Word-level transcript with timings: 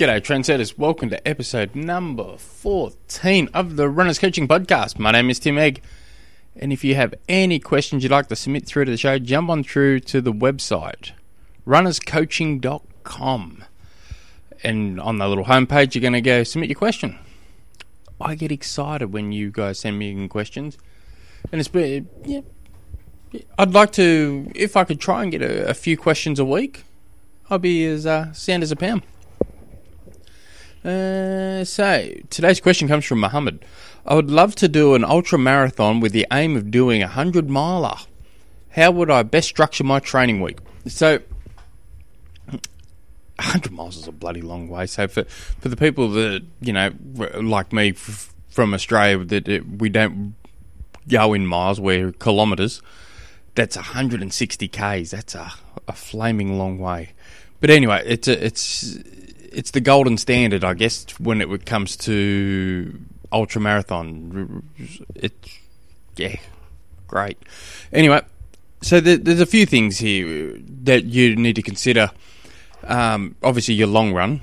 G'day, 0.00 0.22
trendsetters. 0.22 0.78
Welcome 0.78 1.10
to 1.10 1.28
episode 1.28 1.74
number 1.74 2.38
14 2.38 3.50
of 3.52 3.76
the 3.76 3.86
Runners 3.86 4.18
Coaching 4.18 4.48
Podcast. 4.48 4.98
My 4.98 5.10
name 5.10 5.28
is 5.28 5.38
Tim 5.38 5.58
Egg. 5.58 5.82
And 6.56 6.72
if 6.72 6.82
you 6.82 6.94
have 6.94 7.12
any 7.28 7.58
questions 7.58 8.02
you'd 8.02 8.10
like 8.10 8.28
to 8.28 8.36
submit 8.36 8.64
through 8.64 8.86
to 8.86 8.90
the 8.90 8.96
show, 8.96 9.18
jump 9.18 9.50
on 9.50 9.62
through 9.62 10.00
to 10.00 10.22
the 10.22 10.32
website, 10.32 11.10
runnerscoaching.com. 11.66 13.64
And 14.62 14.98
on 14.98 15.18
the 15.18 15.28
little 15.28 15.44
homepage, 15.44 15.94
you're 15.94 16.00
going 16.00 16.14
to 16.14 16.22
go 16.22 16.44
submit 16.44 16.70
your 16.70 16.78
question. 16.78 17.18
I 18.18 18.36
get 18.36 18.50
excited 18.50 19.12
when 19.12 19.32
you 19.32 19.50
guys 19.50 19.80
send 19.80 19.98
me 19.98 20.12
in 20.12 20.30
questions. 20.30 20.78
And 21.52 21.60
it's 21.60 21.68
been, 21.68 22.08
yeah, 22.24 22.40
I'd 23.58 23.74
like 23.74 23.92
to, 23.92 24.50
if 24.54 24.78
I 24.78 24.84
could 24.84 24.98
try 24.98 25.24
and 25.24 25.30
get 25.30 25.42
a, 25.42 25.68
a 25.68 25.74
few 25.74 25.98
questions 25.98 26.38
a 26.38 26.44
week, 26.46 26.84
I'd 27.50 27.60
be 27.60 27.84
as 27.84 28.06
uh, 28.06 28.32
sound 28.32 28.62
as 28.62 28.72
a 28.72 28.76
pound. 28.76 29.02
Uh, 30.84 31.62
so, 31.62 32.10
today's 32.30 32.60
question 32.60 32.88
comes 32.88 33.04
from 33.04 33.20
Muhammad. 33.20 33.64
I 34.06 34.14
would 34.14 34.30
love 34.30 34.54
to 34.56 34.68
do 34.68 34.94
an 34.94 35.04
ultra 35.04 35.38
marathon 35.38 36.00
with 36.00 36.12
the 36.12 36.26
aim 36.32 36.56
of 36.56 36.70
doing 36.70 37.02
a 37.02 37.06
100 37.06 37.50
miler. 37.50 37.96
How 38.70 38.90
would 38.90 39.10
I 39.10 39.22
best 39.22 39.48
structure 39.48 39.84
my 39.84 39.98
training 39.98 40.40
week? 40.40 40.58
So, 40.86 41.20
100 42.46 43.72
miles 43.72 43.98
is 43.98 44.08
a 44.08 44.12
bloody 44.12 44.40
long 44.40 44.68
way. 44.68 44.86
So, 44.86 45.06
for, 45.06 45.24
for 45.24 45.68
the 45.68 45.76
people 45.76 46.08
that, 46.12 46.44
you 46.62 46.72
know, 46.72 46.92
like 47.42 47.74
me 47.74 47.90
f- 47.90 48.32
from 48.48 48.72
Australia, 48.72 49.22
that 49.24 49.48
it, 49.48 49.80
we 49.80 49.90
don't 49.90 50.34
go 51.08 51.34
in 51.34 51.46
miles, 51.46 51.78
we're 51.78 52.12
kilometres, 52.12 52.80
that's 53.54 53.76
160 53.76 54.68
k's. 54.68 55.10
That's 55.10 55.34
a, 55.34 55.52
a 55.86 55.92
flaming 55.92 56.56
long 56.56 56.78
way. 56.78 57.10
But 57.60 57.68
anyway, 57.68 58.02
it's 58.06 58.28
a, 58.28 58.46
it's 58.46 58.98
it's 59.52 59.70
the 59.72 59.80
golden 59.80 60.18
standard, 60.18 60.64
I 60.64 60.74
guess, 60.74 61.06
when 61.18 61.40
it 61.40 61.66
comes 61.66 61.96
to 61.98 62.98
ultra 63.32 63.60
marathon. 63.60 64.62
It's 65.14 65.58
yeah, 66.16 66.36
great. 67.06 67.38
Anyway, 67.92 68.22
so 68.82 69.00
the, 69.00 69.16
there's 69.16 69.40
a 69.40 69.46
few 69.46 69.66
things 69.66 69.98
here 69.98 70.58
that 70.82 71.04
you 71.04 71.36
need 71.36 71.56
to 71.56 71.62
consider. 71.62 72.10
Um, 72.84 73.36
obviously, 73.42 73.74
your 73.74 73.88
long 73.88 74.12
run, 74.12 74.40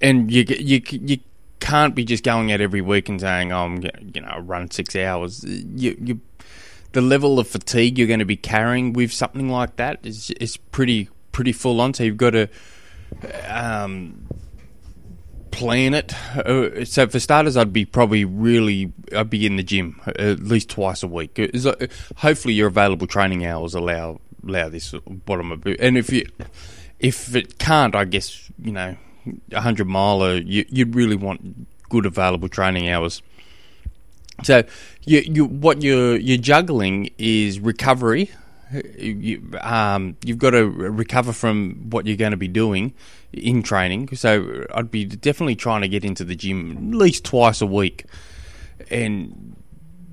and 0.00 0.30
you 0.30 0.44
you 0.48 0.82
you 0.90 1.18
can't 1.58 1.94
be 1.94 2.04
just 2.04 2.24
going 2.24 2.52
out 2.52 2.60
every 2.60 2.80
week 2.80 3.08
and 3.08 3.20
saying, 3.20 3.52
"Oh, 3.52 3.64
I'm 3.64 3.82
you 4.14 4.20
know 4.20 4.38
run 4.40 4.70
six 4.70 4.94
hours." 4.96 5.44
You 5.44 5.96
you 6.00 6.20
the 6.92 7.00
level 7.00 7.38
of 7.38 7.46
fatigue 7.46 7.98
you're 7.98 8.08
going 8.08 8.18
to 8.18 8.24
be 8.24 8.36
carrying 8.36 8.92
with 8.92 9.12
something 9.12 9.48
like 9.48 9.76
that 9.76 10.00
is 10.04 10.30
is 10.32 10.56
pretty 10.56 11.08
pretty 11.32 11.52
full 11.52 11.80
on. 11.80 11.94
So 11.94 12.04
you've 12.04 12.16
got 12.16 12.30
to 12.30 12.48
um, 13.48 14.26
plan 15.50 15.94
it. 15.94 16.14
Uh, 16.36 16.84
so 16.84 17.06
for 17.06 17.20
starters, 17.20 17.56
I'd 17.56 17.72
be 17.72 17.84
probably 17.84 18.24
really 18.24 18.92
I'd 19.14 19.30
be 19.30 19.46
in 19.46 19.56
the 19.56 19.62
gym 19.62 20.00
at 20.06 20.40
least 20.40 20.70
twice 20.70 21.02
a 21.02 21.06
week. 21.06 21.38
hopefully, 22.16 22.54
your 22.54 22.68
available 22.68 23.06
training 23.06 23.44
hours 23.44 23.74
allow 23.74 24.20
allow 24.46 24.68
this. 24.68 24.92
I'm 24.92 25.22
about. 25.26 25.66
and 25.78 25.98
if 25.98 26.12
you 26.12 26.26
if 26.98 27.34
it 27.34 27.58
can't, 27.58 27.94
I 27.94 28.04
guess 28.04 28.50
you 28.58 28.72
know 28.72 28.96
a 29.52 29.60
hundred 29.60 29.86
miler, 29.86 30.36
you, 30.36 30.64
you'd 30.68 30.94
really 30.94 31.16
want 31.16 31.66
good 31.88 32.06
available 32.06 32.48
training 32.48 32.88
hours. 32.88 33.22
So 34.42 34.64
you, 35.04 35.20
you 35.20 35.44
what 35.44 35.82
you're 35.82 36.16
you're 36.16 36.38
juggling 36.38 37.10
is 37.18 37.60
recovery. 37.60 38.30
You, 38.72 39.58
um, 39.60 40.16
you've 40.24 40.38
got 40.38 40.50
to 40.50 40.64
recover 40.64 41.32
from 41.32 41.90
what 41.90 42.06
you're 42.06 42.16
going 42.16 42.30
to 42.30 42.36
be 42.36 42.48
doing 42.48 42.94
in 43.32 43.64
training. 43.64 44.14
So 44.14 44.64
I'd 44.72 44.90
be 44.90 45.04
definitely 45.04 45.56
trying 45.56 45.80
to 45.80 45.88
get 45.88 46.04
into 46.04 46.24
the 46.24 46.36
gym 46.36 46.92
at 46.92 46.98
least 46.98 47.24
twice 47.24 47.60
a 47.60 47.66
week, 47.66 48.04
and 48.90 49.56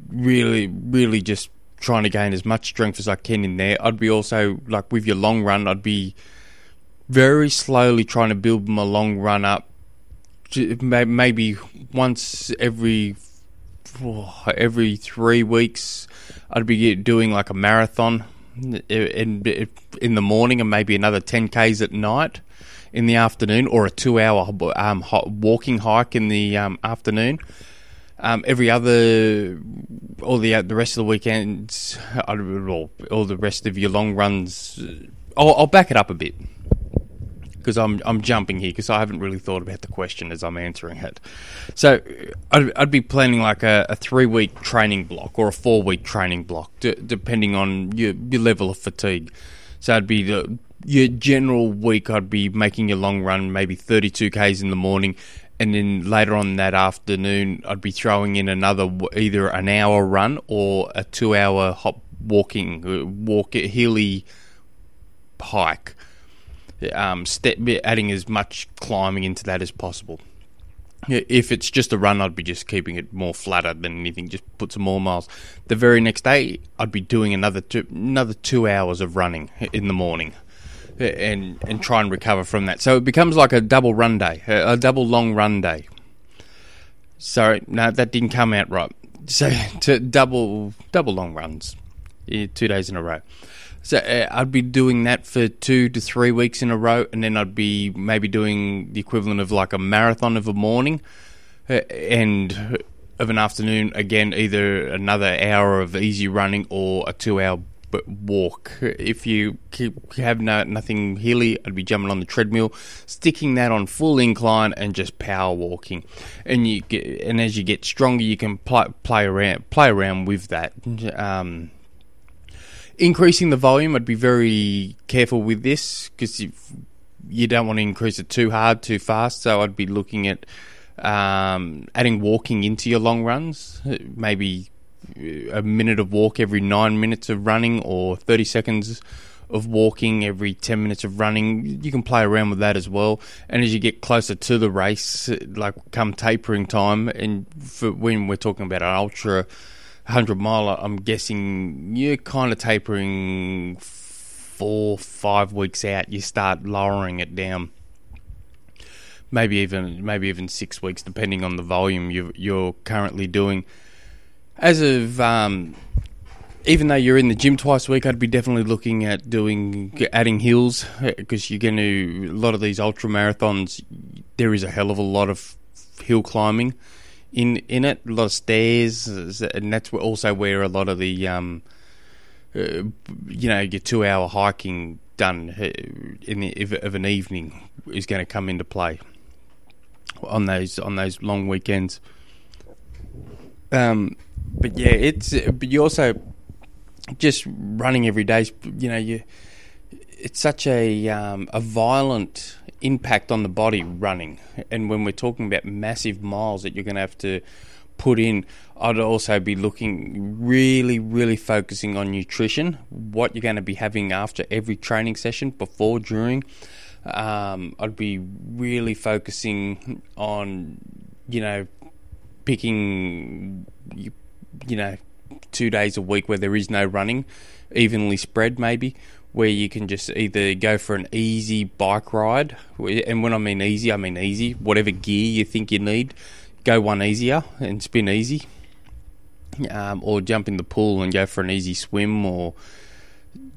really, 0.10 0.68
really 0.68 1.22
just 1.22 1.50
trying 1.80 2.02
to 2.04 2.10
gain 2.10 2.34
as 2.34 2.46
much 2.46 2.66
strength 2.66 3.00
as 3.00 3.08
I 3.08 3.16
can 3.16 3.46
in 3.46 3.58
there. 3.58 3.78
I'd 3.80 4.00
be 4.00 4.10
also 4.10 4.60
like 4.68 4.92
with 4.92 5.06
your 5.06 5.18
long 5.18 5.44
run. 5.44 5.68
I'd 5.68 5.84
be 5.84 6.16
very 7.10 7.50
slowly 7.50 8.04
trying 8.04 8.30
to 8.30 8.36
build 8.36 8.68
my 8.68 8.82
long 8.82 9.20
run 9.20 9.46
up. 9.46 9.70
Maybe 10.82 11.58
once 11.94 12.52
every 12.60 13.16
every 14.56 14.96
three 14.96 15.44
weeks, 15.44 16.08
I'd 16.50 16.66
be 16.66 16.96
doing 16.96 17.32
like 17.32 17.50
a 17.52 17.54
marathon 17.54 18.24
in 18.90 19.68
in 20.02 20.16
the 20.16 20.22
morning 20.22 20.62
and 20.62 20.70
maybe 20.70 20.96
another 20.96 21.20
ten 21.20 21.48
k's 21.48 21.82
at 21.82 21.92
night 21.92 22.42
in 22.94 23.06
the 23.06 23.16
afternoon, 23.16 23.68
or 23.68 23.86
a 23.86 23.90
two-hour 23.90 24.50
um, 24.76 25.04
walking 25.42 25.80
hike 25.80 26.16
in 26.16 26.30
the 26.30 26.58
um, 26.58 26.80
afternoon. 26.84 27.40
Um, 28.20 28.44
every 28.48 28.70
other, 28.70 29.60
all 30.22 30.40
the 30.40 30.62
the 30.62 30.76
rest 30.76 30.94
of 30.94 31.06
the 31.06 31.10
weekends, 31.10 31.98
all, 32.28 32.90
all 33.12 33.26
the 33.26 33.38
rest 33.38 33.66
of 33.68 33.78
your 33.78 33.92
long 33.92 34.16
runs. 34.16 34.80
I'll, 35.36 35.54
I'll 35.54 35.68
back 35.68 35.92
it 35.92 35.98
up 35.98 36.10
a 36.10 36.16
bit 36.16 36.34
because 37.68 37.78
I'm 37.78 38.02
I'm 38.06 38.22
jumping 38.22 38.60
here 38.60 38.70
because 38.70 38.90
I 38.90 39.00
haven't 39.00 39.20
really 39.20 39.40
thought 39.40 39.62
about 39.62 39.82
the 39.82 39.90
question 39.90 40.32
as 40.32 40.42
I'm 40.42 40.56
answering 40.56 41.00
it. 41.00 41.20
So 41.76 42.00
I'd, 42.50 42.72
I'd 42.78 42.90
be 42.90 43.02
planning 43.02 43.42
like 43.42 43.62
a, 43.62 43.86
a 43.90 43.96
three 43.98 44.26
week 44.26 44.62
training 44.62 45.04
block 45.04 45.38
or 45.38 45.50
a 45.50 45.52
four 45.52 45.84
week 45.84 46.06
training 46.06 46.46
block, 46.46 46.72
d- 46.80 46.96
depending 47.06 47.56
on 47.56 47.92
your, 47.92 48.14
your 48.14 48.42
level 48.42 48.70
of 48.70 48.78
fatigue. 48.78 49.34
So 49.82 49.98
I'd 49.98 50.08
be 50.08 50.24
the 50.24 50.58
your 50.86 51.10
general 51.10 51.70
week. 51.70 52.10
I'd 52.10 52.30
be 52.30 52.48
making 52.48 52.90
a 52.90 52.96
long 52.96 53.22
run, 53.22 53.52
maybe 53.52 53.76
32 53.76 54.30
k's 54.30 54.62
in 54.62 54.70
the 54.70 54.78
morning, 54.78 55.18
and 55.60 55.76
then 55.76 56.10
later 56.10 56.38
on 56.38 56.56
that 56.56 56.74
afternoon, 56.74 57.64
I'd 57.68 57.82
be 57.82 57.92
throwing 57.92 58.38
in 58.38 58.48
another 58.48 58.90
either 59.14 59.50
an 59.50 59.68
hour 59.68 60.06
run 60.06 60.40
or 60.48 60.90
a 60.96 61.04
two 61.04 61.36
hour 61.36 61.74
hop 61.74 62.00
walking 62.26 62.86
uh, 62.88 63.06
walk 63.06 63.56
hilly 63.56 64.26
hike 65.42 65.96
um, 66.94 67.26
step, 67.26 67.58
adding 67.84 68.12
as 68.12 68.28
much 68.28 68.68
climbing 68.80 69.24
into 69.24 69.44
that 69.46 69.62
as 69.62 69.72
possible. 69.72 70.20
If 71.08 71.52
it's 71.52 71.70
just 71.70 71.94
a 71.94 71.98
run, 71.98 72.22
I'd 72.22 72.36
be 72.36 72.44
just 72.44 72.68
keeping 72.68 72.96
it 72.96 73.14
more 73.14 73.34
flatter 73.34 73.74
than 73.74 74.00
anything. 74.00 74.30
Just 74.30 74.44
put 74.58 74.74
some 74.74 74.84
more 74.84 75.00
miles. 75.00 75.30
The 75.68 75.76
very 75.76 76.02
next 76.02 76.24
day, 76.24 76.60
I'd 76.80 76.92
be 76.92 77.02
doing 77.02 77.34
another 77.34 77.62
two, 77.62 77.88
another 77.92 78.34
two 78.34 78.68
hours 78.68 79.00
of 79.00 79.16
running 79.16 79.50
in 79.72 79.88
the 79.88 79.94
morning, 79.94 80.34
and 81.00 81.64
and 81.66 81.82
try 81.82 82.02
and 82.02 82.12
recover 82.12 82.44
from 82.44 82.66
that. 82.66 82.82
So 82.82 82.98
it 82.98 83.06
becomes 83.06 83.38
like 83.38 83.54
a 83.54 83.62
double 83.62 83.94
run 83.94 84.18
day, 84.18 84.44
a 84.48 84.76
double 84.76 85.06
long 85.06 85.34
run 85.34 85.62
day. 85.62 85.88
Sorry, 87.20 87.62
no, 87.68 87.90
that 87.90 88.12
didn't 88.12 88.30
come 88.30 88.54
out 88.54 88.70
right. 88.70 88.92
So 89.28 89.50
to 89.82 90.00
double 90.00 90.74
double 90.92 91.14
long 91.14 91.34
runs, 91.34 91.76
two 92.28 92.48
days 92.48 92.90
in 92.90 92.98
a 92.98 93.04
row. 93.04 93.22
So 93.88 94.00
uh, 94.00 94.28
I'd 94.32 94.52
be 94.52 94.62
doing 94.62 95.06
that 95.06 95.26
for 95.26 95.48
two 95.48 95.88
to 95.88 96.02
three 96.02 96.30
weeks 96.30 96.62
in 96.62 96.72
a 96.72 96.76
row, 96.76 97.06
and 97.14 97.24
then 97.24 97.38
I'd 97.38 97.56
be 97.56 97.90
maybe 97.92 98.28
doing 98.28 98.92
the 98.92 99.00
equivalent 99.00 99.40
of 99.40 99.50
like 99.50 99.72
a 99.72 99.78
marathon 99.78 100.36
of 100.36 100.46
a 100.50 100.54
morning 100.54 101.00
uh, 101.70 101.76
and 101.90 102.84
of 103.18 103.30
an 103.30 103.38
afternoon. 103.38 103.94
Again, 103.96 104.34
either 104.34 104.88
another 104.88 105.38
hour 105.42 105.80
of 105.80 105.96
easy 105.96 106.28
running 106.28 106.68
or 106.70 107.06
a 107.08 107.14
two-hour 107.14 107.62
walk. 108.06 108.74
If 108.82 109.26
you 109.26 109.58
have 110.18 110.42
no, 110.42 110.64
nothing 110.64 111.16
hilly, 111.16 111.58
I'd 111.64 111.74
be 111.74 111.84
jumping 111.84 112.12
on 112.12 112.20
the 112.20 112.26
treadmill, 112.26 112.74
sticking 113.06 113.56
that 113.56 113.72
on 113.72 113.88
full 113.88 114.20
incline, 114.20 114.74
and 114.74 114.96
just 114.96 115.18
power 115.18 115.56
walking. 115.56 116.04
And 116.46 116.68
you 116.68 116.82
get, 116.82 117.22
and 117.22 117.40
as 117.40 117.58
you 117.58 117.64
get 117.64 117.86
stronger, 117.86 118.26
you 118.26 118.36
can 118.36 118.58
play, 118.58 118.88
play 119.04 119.24
around 119.24 119.70
play 119.70 119.88
around 119.88 120.26
with 120.26 120.50
that. 120.50 120.74
Um, 121.16 121.72
increasing 122.98 123.50
the 123.50 123.58
volume, 123.58 123.96
I'd 123.96 124.06
be 124.06 124.16
very 124.16 124.96
careful 125.08 125.42
with 125.42 125.64
this 125.64 126.10
because 126.10 126.40
you 127.30 127.48
don't 127.48 127.68
want 127.68 127.78
to 127.78 127.84
increase 127.84 128.20
it 128.20 128.30
too 128.30 128.52
hard, 128.52 128.82
too 128.82 129.00
fast. 129.00 129.42
So 129.42 129.62
I'd 129.62 129.76
be 129.76 129.86
looking 129.86 130.28
at 130.28 130.46
um, 131.00 131.88
adding 131.94 132.20
walking 132.20 132.64
into 132.64 132.90
your 132.90 133.00
long 133.00 133.24
runs, 133.24 133.82
maybe 134.16 134.70
a 135.52 135.62
minute 135.62 136.00
of 136.00 136.12
walk 136.12 136.40
every 136.40 136.62
nine 136.62 137.00
minutes 137.00 137.30
of 137.30 137.46
running, 137.46 137.82
or 137.84 138.18
thirty 138.18 138.44
seconds 138.44 139.02
of 139.50 139.66
walking 139.66 140.26
every 140.26 140.54
10 140.54 140.84
minutes 140.84 141.06
of 141.06 141.20
running. 141.20 141.82
You 141.82 141.92
can 141.92 142.04
play 142.04 142.24
around 142.24 142.50
with 142.50 142.60
that 142.60 142.76
as 142.76 142.90
well. 142.90 143.22
And 143.48 143.64
as 143.64 143.74
you 143.74 143.80
get 143.80 144.02
closer 144.02 144.36
to 144.36 144.58
the 144.58 144.70
race, 144.70 145.30
like 145.56 145.76
come 145.92 146.14
tapering 146.14 146.66
time, 146.66 147.08
and 147.10 147.46
for 147.60 147.92
when 147.92 148.28
we're 148.28 148.36
talking 148.36 148.66
about 148.66 148.82
an 148.82 148.94
ultra 148.94 149.46
100 150.08 150.40
miler, 150.40 150.78
I'm 150.80 150.96
guessing 150.96 151.94
you're 151.98 152.16
kind 152.16 152.54
of 152.54 152.58
tapering 152.58 153.76
four, 153.76 154.98
five 154.98 155.52
weeks 155.52 155.84
out. 155.84 156.08
You 156.08 156.22
start 156.22 156.64
lowering 156.64 157.20
it 157.20 157.36
down. 157.36 157.72
Maybe 159.32 159.58
even 159.58 160.06
maybe 160.06 160.30
even 160.30 160.48
six 160.48 160.82
weeks, 160.82 161.04
depending 161.04 161.44
on 161.44 161.58
the 161.58 161.64
volume 161.64 162.10
you, 162.10 162.32
you're 162.36 162.72
currently 162.86 163.28
doing. 163.28 163.66
As 164.58 164.80
of 164.80 165.20
um, 165.20 165.76
even 166.66 166.88
though 166.88 166.96
you're 166.96 167.18
in 167.18 167.28
the 167.28 167.36
gym 167.36 167.58
twice 167.58 167.90
a 167.90 167.92
week, 167.92 168.06
I'd 168.06 168.18
be 168.18 168.28
definitely 168.28 168.64
looking 168.64 169.04
at 169.04 169.30
doing 169.30 170.08
adding 170.14 170.40
hills 170.40 170.86
because 171.02 171.50
you're 171.50 171.60
going 171.60 171.76
to 171.76 172.30
a 172.30 172.32
lot 172.32 172.54
of 172.54 172.62
these 172.62 172.80
ultra 172.80 173.10
marathons. 173.10 173.84
There 174.38 174.54
is 174.54 174.64
a 174.64 174.72
hell 174.72 174.90
of 174.90 174.98
a 174.98 175.02
lot 175.02 175.30
of 175.30 175.58
hill 176.02 176.24
climbing 176.24 176.76
in 177.32 177.58
in 177.68 177.86
it, 177.86 178.02
a 178.06 178.12
lot 178.12 178.26
of 178.26 178.32
stairs, 178.32 179.08
and 179.08 179.74
that's 179.74 179.92
also 179.94 180.34
where 180.34 180.62
a 180.62 180.68
lot 180.68 180.90
of 180.90 180.98
the 180.98 181.28
um, 181.28 181.62
uh, 182.56 182.84
you 183.28 183.50
know 183.50 183.62
your 183.62 183.80
two 183.80 184.06
hour 184.06 184.28
hiking 184.28 185.00
done 185.18 185.50
uh, 185.60 185.72
in 186.22 186.40
the, 186.40 186.80
of 186.84 186.96
an 186.96 187.06
evening 187.06 187.70
is 187.92 188.06
going 188.06 188.20
to 188.20 188.26
come 188.26 188.50
into 188.50 188.64
play 188.64 189.00
on 190.24 190.46
those 190.46 190.80
on 190.80 190.96
those 190.96 191.22
long 191.22 191.48
weekends. 191.48 192.00
Um, 193.72 194.16
but 194.60 194.78
yeah, 194.78 194.90
it's 194.90 195.34
but 195.52 195.70
you 195.70 195.84
also 195.84 196.20
just 197.18 197.46
running 197.48 198.08
every 198.08 198.24
day. 198.24 198.46
You 198.64 198.90
know, 198.90 198.98
you 198.98 199.24
it's 199.92 200.40
such 200.40 200.68
a 200.68 201.10
um, 201.10 201.50
a 201.54 201.60
violent 201.60 202.58
impact 202.82 203.32
on 203.32 203.44
the 203.44 203.50
body 203.50 203.84
running, 203.84 204.40
and 204.72 204.90
when 204.90 205.04
we're 205.04 205.12
talking 205.12 205.48
about 205.48 205.66
massive 205.66 206.22
miles 206.22 206.64
that 206.64 206.76
you're 206.76 206.84
going 206.84 206.96
to 206.96 207.02
have 207.02 207.18
to 207.20 207.42
put 207.98 208.20
in, 208.20 208.46
I'd 208.80 209.00
also 209.00 209.40
be 209.40 209.56
looking 209.56 210.46
really, 210.46 211.00
really 211.00 211.36
focusing 211.36 211.98
on 211.98 212.12
nutrition, 212.12 212.78
what 212.90 213.36
you're 213.36 213.42
going 213.42 213.56
to 213.56 213.62
be 213.62 213.74
having 213.74 214.12
after 214.12 214.46
every 214.52 214.76
training 214.76 215.16
session, 215.16 215.50
before, 215.50 216.00
during. 216.00 216.44
Um, 217.06 217.76
I'd 217.80 217.96
be 217.96 218.20
really 218.20 218.94
focusing 218.94 220.02
on, 220.16 220.78
you 221.28 221.42
know, 221.42 221.68
picking, 222.46 223.66
you, 223.96 224.12
you 224.68 224.76
know, 224.76 224.98
two 225.52 225.70
days 225.70 225.98
a 225.98 226.02
week 226.02 226.30
where 226.30 226.38
there 226.38 226.56
is 226.56 226.70
no 226.70 226.86
running, 226.86 227.26
evenly 227.74 228.18
spread 228.18 228.60
maybe, 228.60 228.96
where 229.38 229.48
you 229.48 229.70
can 229.70 229.88
just 229.88 230.10
either 230.10 230.56
go 230.56 230.80
for 230.80 230.96
an 230.96 231.08
easy 231.12 231.64
bike 231.64 232.12
ride, 232.12 232.58
and 232.80 233.22
when 233.22 233.36
I 233.36 233.38
mean 233.38 233.62
easy, 233.62 233.92
I 233.92 233.98
mean 233.98 234.18
easy, 234.18 234.54
whatever 234.54 234.90
gear 234.90 235.28
you 235.28 235.46
think 235.46 235.72
you 235.72 235.78
need, 235.78 236.16
go 236.64 236.82
one 236.82 237.04
easier 237.04 237.44
and 237.60 237.84
spin 237.84 238.10
easy, 238.10 238.48
um, 239.70 240.02
or 240.04 240.22
jump 240.22 240.48
in 240.48 240.58
the 240.58 240.64
pool 240.64 241.04
and 241.04 241.14
go 241.14 241.28
for 241.28 241.42
an 241.42 241.52
easy 241.52 241.76
swim, 241.76 242.26
or 242.26 242.56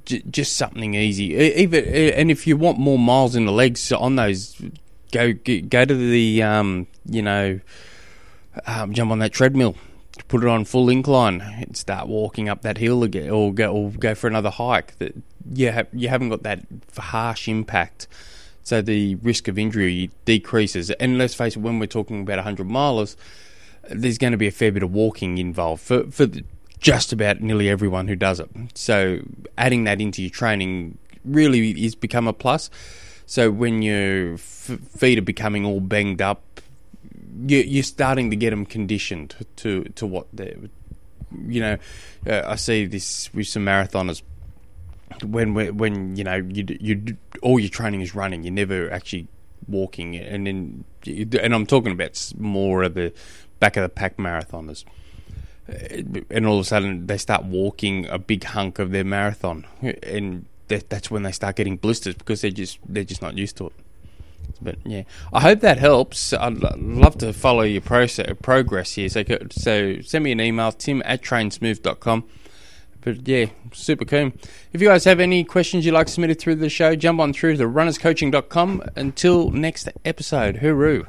j- 0.05 0.23
just 0.31 0.55
something 0.55 0.97
easy. 0.97 1.33
Even 1.33 1.83
and 1.87 2.31
if 2.31 2.47
you 2.47 2.59
want 2.59 2.79
more 2.79 2.99
miles 2.99 3.35
in 3.35 3.47
the 3.47 3.53
legs 3.53 3.91
on 3.91 4.17
those, 4.17 4.61
go 5.13 5.33
go 5.33 5.85
to 5.87 5.95
the 5.95 6.43
um, 6.43 6.89
you 7.07 7.23
know 7.23 7.59
um, 8.67 8.93
jump 8.93 9.11
on 9.13 9.19
that 9.21 9.33
treadmill 9.33 9.77
put 10.29 10.43
it 10.43 10.49
on 10.49 10.65
full 10.65 10.89
incline 10.89 11.41
and 11.41 11.77
start 11.77 12.07
walking 12.07 12.49
up 12.49 12.63
that 12.63 12.79
hill 12.79 13.03
again, 13.03 13.31
or 13.31 13.53
go 13.55 13.73
or 13.73 13.91
go 13.91 14.15
for 14.15 14.27
another 14.27 14.51
hike. 14.51 14.99
That 14.99 15.15
you 15.53 15.71
have, 15.71 15.89
you 15.93 16.09
haven't 16.09 16.29
got 16.29 16.43
that 16.43 16.65
harsh 16.97 17.49
impact, 17.49 18.07
so 18.63 18.81
the 18.83 19.17
risk 19.17 19.49
of 19.49 19.59
injury 19.59 20.11
decreases. 20.25 20.91
And 20.93 21.19
let's 21.19 21.35
face 21.35 21.57
it, 21.57 21.61
when 21.61 21.79
we're 21.79 21.87
talking 21.87 22.23
about 22.23 22.39
hundred 22.41 22.69
milers, 22.69 23.17
there's 23.89 24.19
going 24.19 24.33
to 24.33 24.37
be 24.37 24.47
a 24.47 24.53
fair 24.53 24.73
bit 24.73 24.83
of 24.83 24.93
walking 24.93 25.39
involved 25.39 25.83
for 25.83 26.05
for 26.11 26.27
just 26.79 27.13
about 27.13 27.41
nearly 27.41 27.69
everyone 27.69 28.09
who 28.09 28.17
does 28.17 28.41
it. 28.41 28.49
So 28.75 29.21
adding 29.59 29.85
that 29.85 30.01
into 30.01 30.23
your 30.23 30.31
training 30.31 30.99
really 31.25 31.71
is 31.85 31.95
become 31.95 32.27
a 32.27 32.33
plus. 32.33 32.71
So 33.27 33.51
when 33.51 33.83
your 33.83 34.35
f- 34.35 34.81
feet 34.97 35.19
are 35.19 35.23
becoming 35.23 35.65
all 35.65 35.81
banged 35.81 36.23
up 36.23 36.43
you're 37.47 37.83
starting 37.83 38.31
to 38.31 38.37
get 38.37 38.51
them 38.51 38.67
conditioned 38.67 39.35
to 39.57 39.85
to 39.95 40.07
what 40.07 40.27
they, 40.33 40.57
you 41.47 41.61
know. 41.61 41.77
Uh, 42.27 42.43
I 42.47 42.57
see 42.57 42.87
this 42.87 43.33
with 43.33 43.47
some 43.47 43.65
marathoners 43.65 44.23
when 45.25 45.55
when 45.77 46.17
you 46.17 46.25
know 46.25 46.37
you 46.37 46.65
you 46.81 47.17
all 47.43 47.59
your 47.59 47.69
training 47.69 48.01
is 48.01 48.15
running, 48.15 48.43
you're 48.43 48.53
never 48.53 48.91
actually 48.91 49.29
walking, 49.69 50.17
and 50.17 50.47
then 50.47 50.85
and 51.07 51.55
I'm 51.55 51.67
talking 51.67 51.93
about 51.93 52.33
more 52.39 52.83
of 52.83 52.95
the 52.95 53.13
back 53.59 53.77
of 53.77 53.83
the 53.83 53.89
pack 53.89 54.17
marathoners. 54.17 54.85
Uh, 55.69 56.21
and 56.31 56.47
all 56.47 56.55
of 56.55 56.63
a 56.63 56.65
sudden, 56.65 57.07
they 57.07 57.19
start 57.19 57.45
walking 57.45 58.07
a 58.07 58.19
big 58.19 58.45
hunk 58.45 58.79
of 58.79 58.91
their 58.91 59.05
marathon, 59.05 59.67
and 60.03 60.47
that's 60.69 61.11
when 61.11 61.23
they 61.23 61.33
start 61.33 61.57
getting 61.57 61.77
blisters 61.77 62.15
because 62.15 62.41
they're 62.41 62.51
just 62.51 62.79
they're 62.89 63.05
just 63.05 63.23
not 63.23 63.37
used 63.37 63.57
to 63.57 63.67
it. 63.67 63.73
But 64.63 64.77
yeah, 64.85 65.03
I 65.33 65.41
hope 65.41 65.61
that 65.61 65.79
helps. 65.79 66.33
I'd 66.33 66.59
love 66.59 67.19
to 67.19 67.33
follow 67.33 67.63
your 67.63 67.81
process, 67.81 68.35
progress 68.43 68.93
here. 68.93 69.09
So, 69.09 69.25
so 69.51 70.01
send 70.03 70.25
me 70.25 70.33
an 70.33 70.41
email, 70.41 70.73
tim 70.73 71.03
at 71.05 71.23
trainsmooth.com. 71.23 72.25
But 73.01 73.27
yeah, 73.27 73.47
super 73.73 74.05
cool. 74.05 74.33
If 74.73 74.81
you 74.81 74.89
guys 74.89 75.05
have 75.05 75.21
any 75.21 75.45
questions 75.45 75.87
you'd 75.87 75.93
like 75.93 76.09
submitted 76.09 76.39
through 76.39 76.57
the 76.57 76.69
show, 76.69 76.95
jump 76.97 77.21
on 77.21 77.33
through 77.33 77.57
to 77.57 77.65
runnerscoaching.com. 77.65 78.83
Until 78.97 79.51
next 79.51 79.89
episode, 80.05 80.57
hooroo. 80.57 81.07